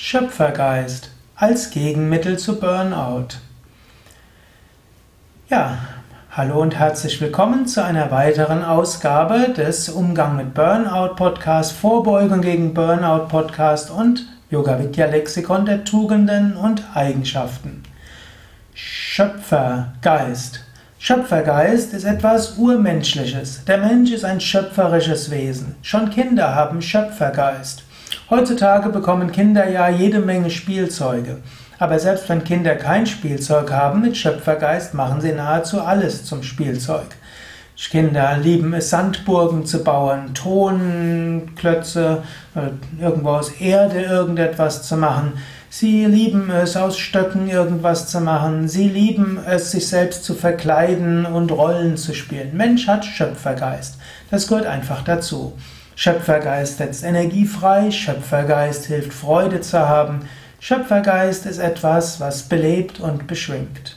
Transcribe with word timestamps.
Schöpfergeist 0.00 1.10
als 1.34 1.70
Gegenmittel 1.70 2.38
zu 2.38 2.60
Burnout. 2.60 3.38
Ja, 5.50 5.76
hallo 6.30 6.62
und 6.62 6.78
herzlich 6.78 7.20
willkommen 7.20 7.66
zu 7.66 7.82
einer 7.82 8.12
weiteren 8.12 8.62
Ausgabe 8.64 9.52
des 9.56 9.88
Umgang 9.88 10.36
mit 10.36 10.54
Burnout 10.54 11.16
Podcast, 11.16 11.72
Vorbeugung 11.72 12.42
gegen 12.42 12.74
Burnout 12.74 13.26
Podcast 13.26 13.90
und 13.90 14.24
Yoga 14.50 14.78
Vidya 14.78 15.06
Lexikon 15.06 15.66
der 15.66 15.82
Tugenden 15.82 16.56
und 16.56 16.84
Eigenschaften. 16.94 17.82
Schöpfergeist. 18.74 20.64
Schöpfergeist 21.00 21.92
ist 21.92 22.04
etwas 22.04 22.56
Urmenschliches. 22.56 23.64
Der 23.64 23.78
Mensch 23.78 24.12
ist 24.12 24.24
ein 24.24 24.40
schöpferisches 24.40 25.32
Wesen. 25.32 25.74
Schon 25.82 26.10
Kinder 26.10 26.54
haben 26.54 26.82
Schöpfergeist. 26.82 27.82
Heutzutage 28.30 28.90
bekommen 28.90 29.32
Kinder 29.32 29.68
ja 29.68 29.88
jede 29.88 30.20
Menge 30.20 30.50
Spielzeuge. 30.50 31.38
Aber 31.78 31.98
selbst 31.98 32.28
wenn 32.28 32.44
Kinder 32.44 32.74
kein 32.74 33.06
Spielzeug 33.06 33.70
haben, 33.70 34.00
mit 34.00 34.16
Schöpfergeist 34.16 34.94
machen 34.94 35.20
sie 35.20 35.32
nahezu 35.32 35.80
alles 35.80 36.24
zum 36.24 36.42
Spielzeug. 36.42 37.06
Kinder 37.90 38.36
lieben 38.36 38.74
es, 38.74 38.90
Sandburgen 38.90 39.64
zu 39.64 39.84
bauen, 39.84 40.34
Tonklötze, 40.34 42.24
äh, 42.56 43.02
irgendwo 43.02 43.30
aus 43.30 43.52
Erde 43.60 44.02
irgendetwas 44.02 44.82
zu 44.82 44.96
machen. 44.96 45.34
Sie 45.70 46.04
lieben 46.04 46.50
es, 46.50 46.76
aus 46.76 46.98
Stöcken 46.98 47.48
irgendwas 47.48 48.08
zu 48.08 48.20
machen. 48.20 48.68
Sie 48.68 48.88
lieben 48.88 49.38
es, 49.46 49.70
sich 49.70 49.86
selbst 49.86 50.24
zu 50.24 50.34
verkleiden 50.34 51.24
und 51.24 51.52
Rollen 51.52 51.96
zu 51.96 52.14
spielen. 52.14 52.56
Mensch 52.56 52.88
hat 52.88 53.04
Schöpfergeist. 53.04 53.96
Das 54.30 54.48
gehört 54.48 54.66
einfach 54.66 55.02
dazu. 55.04 55.52
Schöpfergeist 56.00 56.78
setzt 56.78 57.02
Energie 57.02 57.44
frei, 57.44 57.90
Schöpfergeist 57.90 58.86
hilft 58.86 59.12
Freude 59.12 59.60
zu 59.60 59.80
haben. 59.80 60.20
Schöpfergeist 60.60 61.44
ist 61.44 61.58
etwas, 61.58 62.20
was 62.20 62.44
belebt 62.44 63.00
und 63.00 63.26
beschwingt. 63.26 63.96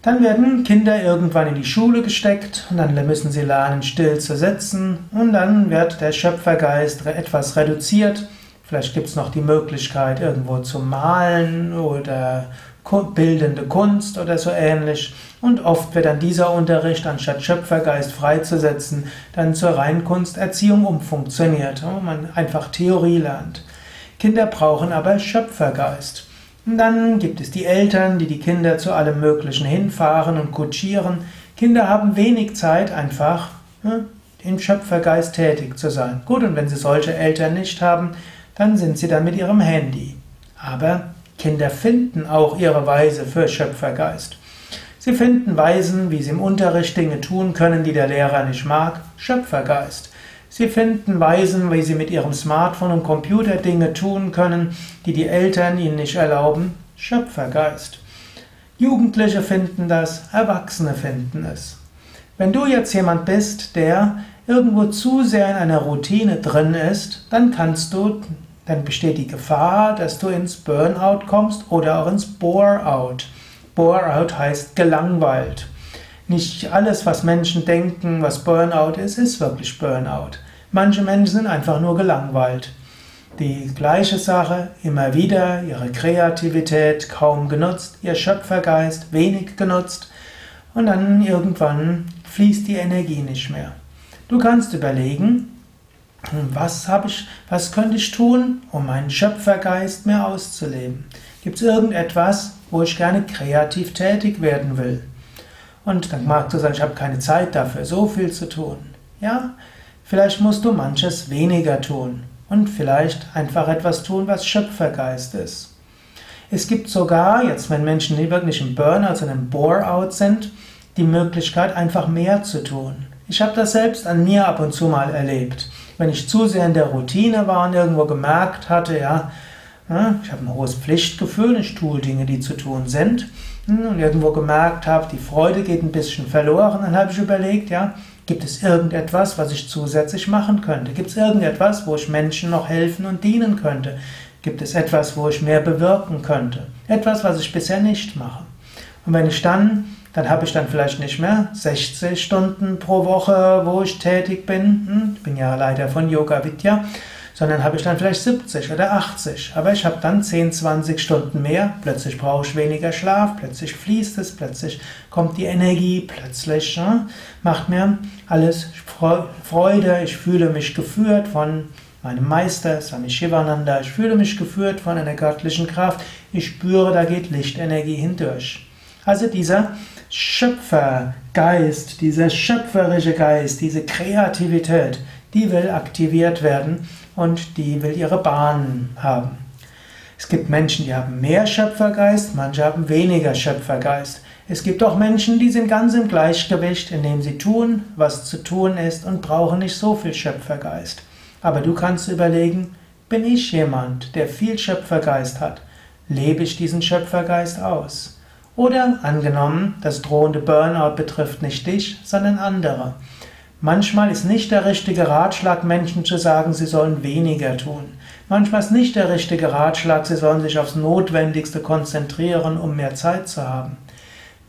Dann 0.00 0.24
werden 0.24 0.64
Kinder 0.64 1.02
irgendwann 1.02 1.48
in 1.48 1.54
die 1.54 1.66
Schule 1.66 2.00
gesteckt 2.00 2.66
und 2.70 2.78
dann 2.78 2.94
müssen 3.06 3.30
sie 3.30 3.42
lernen, 3.42 3.82
still 3.82 4.18
zu 4.20 4.38
sitzen 4.38 5.00
und 5.12 5.34
dann 5.34 5.68
wird 5.68 6.00
der 6.00 6.12
Schöpfergeist 6.12 7.04
etwas 7.04 7.56
reduziert. 7.56 8.26
Vielleicht 8.64 8.94
gibt 8.94 9.08
es 9.08 9.16
noch 9.16 9.30
die 9.30 9.42
Möglichkeit, 9.42 10.20
irgendwo 10.20 10.60
zu 10.60 10.78
malen 10.78 11.78
oder 11.78 12.46
bildende 13.14 13.64
Kunst 13.64 14.16
oder 14.16 14.38
so 14.38 14.50
ähnlich. 14.50 15.14
Und 15.40 15.64
oft 15.64 15.94
wird 15.94 16.06
dann 16.06 16.18
dieser 16.18 16.52
Unterricht, 16.52 17.06
anstatt 17.06 17.42
Schöpfergeist 17.42 18.12
freizusetzen, 18.12 19.10
dann 19.34 19.54
zur 19.54 19.70
Reinkunsterziehung 19.70 20.84
umfunktioniert, 20.86 21.82
wo 21.82 22.00
man 22.00 22.30
einfach 22.34 22.68
Theorie 22.68 23.18
lernt. 23.18 23.62
Kinder 24.18 24.46
brauchen 24.46 24.92
aber 24.92 25.18
Schöpfergeist. 25.18 26.26
Und 26.64 26.78
dann 26.78 27.18
gibt 27.18 27.40
es 27.40 27.50
die 27.50 27.64
Eltern, 27.64 28.18
die 28.18 28.26
die 28.26 28.40
Kinder 28.40 28.78
zu 28.78 28.92
allem 28.92 29.20
Möglichen 29.20 29.66
hinfahren 29.66 30.40
und 30.40 30.50
kutschieren. 30.52 31.18
Kinder 31.56 31.88
haben 31.88 32.16
wenig 32.16 32.56
Zeit, 32.56 32.90
einfach 32.90 33.50
ne, 33.82 34.06
im 34.42 34.58
Schöpfergeist 34.58 35.34
tätig 35.34 35.78
zu 35.78 35.90
sein. 35.90 36.22
Gut, 36.24 36.42
und 36.42 36.56
wenn 36.56 36.68
sie 36.68 36.76
solche 36.76 37.14
Eltern 37.14 37.54
nicht 37.54 37.82
haben, 37.82 38.12
dann 38.56 38.76
sind 38.76 38.98
sie 38.98 39.06
dann 39.06 39.24
mit 39.24 39.36
ihrem 39.36 39.60
Handy. 39.60 40.16
Aber 40.58 41.14
Kinder 41.38 41.70
finden 41.70 42.26
auch 42.26 42.58
ihre 42.58 42.86
Weise 42.86 43.24
für 43.24 43.46
Schöpfergeist. 43.46 44.38
Sie 45.06 45.14
finden 45.14 45.56
Weisen, 45.56 46.10
wie 46.10 46.20
sie 46.20 46.30
im 46.30 46.40
Unterricht 46.40 46.96
Dinge 46.96 47.20
tun 47.20 47.52
können, 47.52 47.84
die 47.84 47.92
der 47.92 48.08
Lehrer 48.08 48.44
nicht 48.44 48.64
mag, 48.64 49.02
Schöpfergeist. 49.16 50.10
Sie 50.48 50.66
finden 50.66 51.20
Weisen, 51.20 51.70
wie 51.70 51.82
sie 51.82 51.94
mit 51.94 52.10
ihrem 52.10 52.32
Smartphone 52.32 52.90
und 52.90 53.04
Computer 53.04 53.54
Dinge 53.54 53.92
tun 53.92 54.32
können, 54.32 54.76
die 55.04 55.12
die 55.12 55.28
Eltern 55.28 55.78
ihnen 55.78 55.94
nicht 55.94 56.16
erlauben, 56.16 56.74
Schöpfergeist. 56.96 58.00
Jugendliche 58.78 59.42
finden 59.42 59.86
das, 59.86 60.24
Erwachsene 60.32 60.94
finden 60.94 61.46
es. 61.52 61.76
Wenn 62.36 62.52
du 62.52 62.66
jetzt 62.66 62.92
jemand 62.92 63.26
bist, 63.26 63.76
der 63.76 64.24
irgendwo 64.48 64.86
zu 64.86 65.22
sehr 65.22 65.48
in 65.50 65.54
einer 65.54 65.82
Routine 65.82 66.38
drin 66.38 66.74
ist, 66.74 67.28
dann 67.30 67.52
kannst 67.52 67.94
du 67.94 68.22
dann 68.64 68.84
besteht 68.84 69.18
die 69.18 69.28
Gefahr, 69.28 69.94
dass 69.94 70.18
du 70.18 70.26
ins 70.26 70.56
Burnout 70.56 71.26
kommst 71.28 71.66
oder 71.70 72.02
auch 72.02 72.08
ins 72.08 72.26
Bore-out. 72.26 73.28
Bore-out 73.76 74.36
heißt 74.36 74.74
gelangweilt. 74.74 75.68
Nicht 76.28 76.72
alles, 76.72 77.06
was 77.06 77.22
Menschen 77.22 77.64
denken, 77.64 78.22
was 78.22 78.42
Burnout 78.42 78.98
ist, 78.98 79.18
ist 79.18 79.38
wirklich 79.38 79.78
Burnout. 79.78 80.38
Manche 80.72 81.02
Menschen 81.02 81.36
sind 81.36 81.46
einfach 81.46 81.80
nur 81.80 81.96
gelangweilt. 81.96 82.72
Die 83.38 83.70
gleiche 83.74 84.18
Sache, 84.18 84.70
immer 84.82 85.12
wieder, 85.12 85.62
ihre 85.62 85.92
Kreativität 85.92 87.10
kaum 87.10 87.48
genutzt, 87.50 87.98
ihr 88.02 88.14
Schöpfergeist 88.14 89.12
wenig 89.12 89.56
genutzt 89.56 90.10
und 90.72 90.86
dann 90.86 91.20
irgendwann 91.20 92.06
fließt 92.24 92.66
die 92.66 92.76
Energie 92.76 93.20
nicht 93.20 93.50
mehr. 93.50 93.72
Du 94.28 94.38
kannst 94.38 94.72
überlegen, 94.72 95.52
was 96.52 96.88
habe 96.88 97.08
ich, 97.08 97.28
was 97.50 97.72
könnte 97.72 97.96
ich 97.96 98.10
tun, 98.10 98.62
um 98.72 98.86
meinen 98.86 99.10
Schöpfergeist 99.10 100.06
mehr 100.06 100.26
auszuleben? 100.26 101.04
Gibt 101.44 101.56
es 101.56 101.62
irgendetwas, 101.62 102.55
wo 102.70 102.82
ich 102.82 102.96
gerne 102.96 103.22
kreativ 103.22 103.94
tätig 103.94 104.40
werden 104.40 104.76
will? 104.76 105.02
Und 105.84 106.12
dann 106.12 106.26
mag 106.26 106.50
du 106.50 106.58
sagen, 106.58 106.74
ich 106.74 106.82
habe 106.82 106.94
keine 106.94 107.18
Zeit 107.18 107.54
dafür, 107.54 107.84
so 107.84 108.06
viel 108.06 108.32
zu 108.32 108.48
tun. 108.48 108.78
Ja, 109.20 109.54
vielleicht 110.04 110.40
musst 110.40 110.64
du 110.64 110.72
manches 110.72 111.30
weniger 111.30 111.80
tun 111.80 112.24
und 112.48 112.68
vielleicht 112.68 113.26
einfach 113.34 113.68
etwas 113.68 114.02
tun, 114.02 114.26
was 114.26 114.46
Schöpfergeist 114.46 115.34
ist. 115.34 115.74
Es 116.50 116.68
gibt 116.68 116.88
sogar, 116.88 117.44
jetzt 117.44 117.70
wenn 117.70 117.84
Menschen 117.84 118.18
wirklich 118.18 118.60
im 118.60 118.74
Burnout, 118.74 119.08
also 119.08 119.26
im 119.26 119.50
Bore-out 119.50 120.12
sind, 120.12 120.50
die 120.96 121.02
Möglichkeit, 121.02 121.74
einfach 121.74 122.08
mehr 122.08 122.42
zu 122.42 122.62
tun. 122.62 123.06
Ich 123.28 123.42
habe 123.42 123.54
das 123.54 123.72
selbst 123.72 124.06
an 124.06 124.24
mir 124.24 124.46
ab 124.46 124.60
und 124.60 124.72
zu 124.72 124.86
mal 124.86 125.12
erlebt 125.12 125.68
wenn 125.98 126.10
ich 126.10 126.28
zu 126.28 126.46
sehr 126.46 126.66
in 126.66 126.74
der 126.74 126.86
Routine 126.86 127.46
war 127.46 127.66
und 127.66 127.74
irgendwo 127.74 128.04
gemerkt 128.04 128.68
hatte, 128.68 128.98
ja, 128.98 129.30
ich 129.88 130.32
habe 130.32 130.44
ein 130.44 130.52
hohes 130.52 130.74
Pflichtgefühl, 130.74 131.56
ich 131.56 131.74
tue 131.74 132.00
Dinge, 132.00 132.26
die 132.26 132.40
zu 132.40 132.54
tun 132.54 132.88
sind, 132.88 133.28
hm, 133.66 133.86
und 133.86 133.98
irgendwo 133.98 134.32
gemerkt 134.32 134.86
habe, 134.86 135.06
die 135.12 135.18
Freude 135.18 135.62
geht 135.62 135.82
ein 135.82 135.92
bisschen 135.92 136.26
verloren, 136.26 136.80
dann 136.82 136.96
habe 136.96 137.12
ich 137.12 137.18
überlegt, 137.18 137.70
ja, 137.70 137.94
gibt 138.26 138.42
es 138.42 138.62
irgendetwas, 138.62 139.38
was 139.38 139.52
ich 139.52 139.68
zusätzlich 139.68 140.26
machen 140.26 140.60
könnte? 140.60 140.92
Gibt 140.92 141.10
es 141.10 141.16
irgendetwas, 141.16 141.86
wo 141.86 141.94
ich 141.94 142.08
Menschen 142.08 142.50
noch 142.50 142.68
helfen 142.68 143.06
und 143.06 143.22
dienen 143.22 143.56
könnte? 143.56 143.98
Gibt 144.42 144.62
es 144.62 144.74
etwas, 144.74 145.16
wo 145.16 145.28
ich 145.28 145.42
mehr 145.42 145.60
bewirken 145.60 146.22
könnte? 146.22 146.66
Etwas, 146.88 147.22
was 147.22 147.40
ich 147.40 147.52
bisher 147.52 147.80
nicht 147.80 148.16
mache. 148.16 148.44
Und 149.04 149.12
wenn 149.12 149.26
ich 149.26 149.42
dann 149.42 149.84
dann 150.16 150.30
habe 150.30 150.46
ich 150.46 150.52
dann 150.54 150.66
vielleicht 150.66 150.98
nicht 150.98 151.18
mehr 151.18 151.48
60 151.52 152.24
Stunden 152.24 152.78
pro 152.78 153.04
Woche, 153.04 153.60
wo 153.66 153.82
ich 153.82 153.98
tätig 153.98 154.46
bin. 154.46 154.62
Hm, 154.62 155.12
ich 155.14 155.22
bin 155.22 155.36
ja 155.36 155.54
leider 155.56 155.88
von 155.88 156.08
Yoga 156.08 156.42
Vidya. 156.42 156.86
Sondern 157.38 157.62
habe 157.62 157.76
ich 157.76 157.82
dann 157.82 157.98
vielleicht 157.98 158.22
70 158.22 158.72
oder 158.72 158.94
80. 158.94 159.52
Aber 159.56 159.70
ich 159.70 159.84
habe 159.84 159.98
dann 160.00 160.22
10, 160.22 160.52
20 160.52 160.98
Stunden 160.98 161.42
mehr. 161.42 161.74
Plötzlich 161.82 162.16
brauche 162.16 162.46
ich 162.46 162.56
weniger 162.56 162.92
Schlaf. 162.92 163.36
Plötzlich 163.36 163.74
fließt 163.74 164.16
es. 164.16 164.34
Plötzlich 164.34 164.80
kommt 165.10 165.36
die 165.36 165.44
Energie. 165.44 166.00
Plötzlich 166.00 166.78
ne, 166.78 167.06
macht 167.42 167.68
mir 167.68 167.98
alles 168.26 168.68
Freude. 169.44 170.00
Ich 170.02 170.16
fühle 170.16 170.48
mich 170.48 170.74
geführt 170.74 171.28
von 171.28 171.64
meinem 172.02 172.26
Meister, 172.26 172.80
Swami 172.80 173.10
Shivananda. 173.10 173.80
Ich 173.80 173.90
fühle 173.90 174.16
mich 174.16 174.38
geführt 174.38 174.80
von 174.80 174.96
einer 174.96 175.14
göttlichen 175.14 175.66
Kraft. 175.66 176.00
Ich 176.32 176.46
spüre, 176.46 176.94
da 176.94 177.04
geht 177.04 177.30
Lichtenergie 177.30 177.96
hindurch. 177.96 178.66
Also 179.04 179.26
dieser 179.26 179.76
Schöpfergeist, 180.18 182.00
dieser 182.00 182.30
schöpferische 182.30 183.12
Geist, 183.12 183.60
diese 183.60 183.84
Kreativität, 183.84 184.98
die 185.34 185.52
will 185.52 185.68
aktiviert 185.68 186.42
werden 186.42 186.88
und 187.16 187.58
die 187.58 187.82
will 187.82 187.94
ihre 187.94 188.22
Bahn 188.22 188.96
haben. 188.96 189.36
Es 190.16 190.28
gibt 190.28 190.48
Menschen, 190.48 190.86
die 190.86 190.94
haben 190.94 191.20
mehr 191.20 191.46
Schöpfergeist, 191.46 192.34
manche 192.34 192.64
haben 192.64 192.88
weniger 192.88 193.34
Schöpfergeist. 193.34 194.22
Es 194.48 194.62
gibt 194.62 194.82
auch 194.82 194.96
Menschen, 194.96 195.38
die 195.38 195.50
sind 195.50 195.68
ganz 195.68 195.92
im 195.92 196.08
Gleichgewicht, 196.08 196.92
indem 196.92 197.20
sie 197.20 197.36
tun, 197.36 197.84
was 197.96 198.24
zu 198.24 198.42
tun 198.42 198.78
ist 198.78 199.04
und 199.04 199.20
brauchen 199.20 199.58
nicht 199.58 199.76
so 199.76 199.96
viel 199.96 200.14
Schöpfergeist. 200.14 201.02
Aber 201.42 201.60
du 201.60 201.74
kannst 201.74 202.08
überlegen, 202.08 202.74
bin 203.10 203.26
ich 203.26 203.52
jemand, 203.52 204.14
der 204.14 204.28
viel 204.28 204.58
Schöpfergeist 204.58 205.40
hat? 205.40 205.60
Lebe 206.08 206.42
ich 206.42 206.56
diesen 206.56 206.80
Schöpfergeist 206.80 207.60
aus? 207.60 208.15
Oder 208.56 208.98
angenommen, 209.02 209.74
das 209.82 210.00
drohende 210.00 210.38
Burnout 210.38 210.96
betrifft 210.96 211.42
nicht 211.42 211.66
dich, 211.66 212.00
sondern 212.04 212.38
andere. 212.38 212.94
Manchmal 213.60 214.10
ist 214.10 214.24
nicht 214.24 214.50
der 214.50 214.64
richtige 214.64 215.08
Ratschlag, 215.08 215.62
Menschen 215.62 216.04
zu 216.04 216.18
sagen, 216.18 216.54
sie 216.54 216.66
sollen 216.66 217.02
weniger 217.02 217.56
tun. 217.56 217.84
Manchmal 218.28 218.60
ist 218.60 218.72
nicht 218.72 218.96
der 218.96 219.10
richtige 219.10 219.52
Ratschlag, 219.52 220.06
sie 220.06 220.16
sollen 220.16 220.40
sich 220.40 220.58
aufs 220.58 220.74
Notwendigste 220.74 221.60
konzentrieren, 221.60 222.58
um 222.58 222.76
mehr 222.76 222.94
Zeit 222.94 223.28
zu 223.28 223.46
haben. 223.46 223.76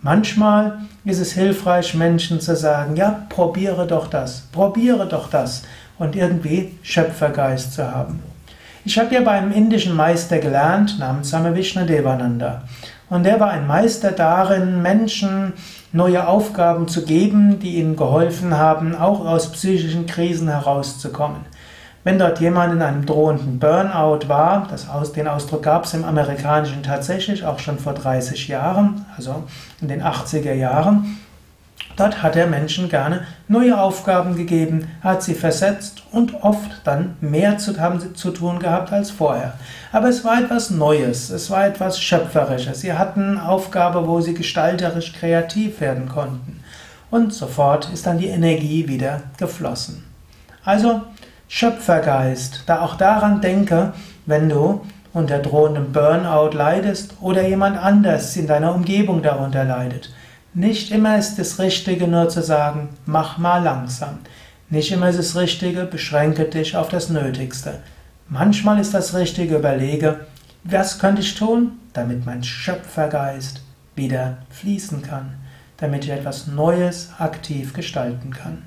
Manchmal 0.02 0.80
ist 1.04 1.20
es 1.20 1.34
hilfreich, 1.34 1.94
Menschen 1.94 2.40
zu 2.40 2.56
sagen, 2.56 2.96
ja, 2.96 3.26
probiere 3.30 3.88
doch 3.88 4.08
das, 4.08 4.42
probiere 4.52 5.08
doch 5.08 5.30
das 5.30 5.64
und 5.98 6.16
irgendwie 6.16 6.78
Schöpfergeist 6.82 7.74
zu 7.74 7.92
haben. 7.92 8.22
Ich 8.86 8.98
habe 8.98 9.14
ja 9.14 9.22
bei 9.22 9.32
einem 9.32 9.52
indischen 9.52 9.96
Meister 9.96 10.40
gelernt, 10.40 10.98
namens 10.98 11.30
Same 11.30 11.52
Devananda. 11.52 12.62
Und 13.10 13.24
der 13.24 13.40
war 13.40 13.50
ein 13.50 13.68
Meister 13.68 14.12
darin, 14.12 14.82
Menschen 14.82 15.54
neue 15.94 16.28
Aufgaben 16.28 16.88
zu 16.88 17.06
geben, 17.06 17.60
die 17.60 17.76
ihnen 17.76 17.96
geholfen 17.96 18.58
haben, 18.58 18.96
auch 18.96 19.26
aus 19.26 19.52
psychischen 19.52 20.06
Krisen 20.08 20.50
herauszukommen. 20.50 21.46
Wenn 22.04 22.20
dort 22.20 22.40
jemand 22.40 22.74
in 22.74 22.82
einem 22.82 23.06
drohenden 23.06 23.60
Burnout 23.60 24.30
war, 24.30 24.68
aus, 24.94 25.12
den 25.12 25.28
Ausdruck 25.28 25.64
gab 25.64 25.86
es 25.86 25.94
im 25.94 26.06
Amerikanischen 26.06 26.84
tatsächlich 26.84 27.44
auch 27.46 27.60
schon 27.60 27.80
vor 27.80 27.94
30 27.94 28.48
Jahren, 28.48 29.06
also 29.16 29.44
in 29.82 29.90
den 29.90 30.02
80er 30.02 30.54
Jahren, 30.54 31.18
Dort 31.98 32.22
hat 32.22 32.36
er 32.36 32.46
Menschen 32.46 32.90
gerne 32.90 33.26
neue 33.48 33.78
Aufgaben 33.78 34.36
gegeben, 34.36 34.88
hat 35.02 35.24
sie 35.24 35.34
versetzt 35.34 36.04
und 36.12 36.44
oft 36.44 36.70
dann 36.84 37.18
mehr 37.22 37.58
zu, 37.58 37.80
haben 37.80 38.16
zu 38.16 38.30
tun 38.30 38.60
gehabt 38.60 38.94
als 38.94 39.10
vorher. 39.10 39.54
Aber 39.92 40.08
es 40.08 40.24
war 40.24 40.40
etwas 40.40 40.70
Neues, 40.70 41.32
es 41.32 41.50
war 41.50 41.66
etwas 41.66 42.00
Schöpferisches. 42.00 42.82
Sie 42.82 42.94
hatten 42.94 43.40
Aufgabe, 43.40 44.08
wo 44.08 44.22
sie 44.22 44.36
gestalterisch 44.36 45.14
kreativ 45.14 45.82
werden 45.82 46.08
konnten. 46.08 46.62
Und 47.10 47.34
sofort 47.34 47.90
ist 47.92 48.06
dann 48.06 48.20
die 48.20 48.28
Energie 48.28 48.88
wieder 48.88 49.24
geflossen. 49.40 50.06
Also 50.64 51.02
Schöpfergeist, 51.48 52.64
da 52.68 52.82
auch 52.82 52.96
daran 52.96 53.42
denke, 53.42 53.94
wenn 54.28 54.50
du 54.50 54.82
unter 55.14 55.40
drohendem 55.40 55.94
Burnout 55.94 56.52
leidest 56.56 57.16
oder 57.22 57.48
jemand 57.48 57.78
anders 57.78 58.36
in 58.38 58.46
deiner 58.46 58.76
Umgebung 58.76 59.24
darunter 59.24 59.64
leidet. 59.64 60.12
Nicht 60.54 60.92
immer 60.92 61.18
ist 61.18 61.38
es 61.40 61.60
Richtige 61.60 62.08
nur 62.08 62.30
zu 62.30 62.42
sagen, 62.42 62.90
mach 63.06 63.38
mal 63.38 63.64
langsam. 63.64 64.20
Nicht 64.70 64.92
immer 64.92 65.10
ist 65.10 65.20
es 65.20 65.36
Richtige, 65.36 65.86
beschränke 65.86 66.46
dich 66.46 66.76
auf 66.76 66.90
das 66.90 67.10
Nötigste. 67.10 67.80
Manchmal 68.30 68.80
ist 68.80 68.94
das 68.94 69.14
Richtige, 69.14 69.58
überlege, 69.58 70.22
was 70.64 71.00
könnte 71.00 71.22
ich 71.22 71.36
tun, 71.36 71.80
damit 71.94 72.26
mein 72.26 72.44
Schöpfergeist 72.44 73.62
wieder 73.96 74.38
fließen 74.50 75.02
kann, 75.02 75.36
damit 75.78 76.04
ich 76.04 76.12
etwas 76.12 76.48
Neues 76.48 77.12
aktiv 77.18 77.74
gestalten 77.74 78.32
kann. 78.32 78.64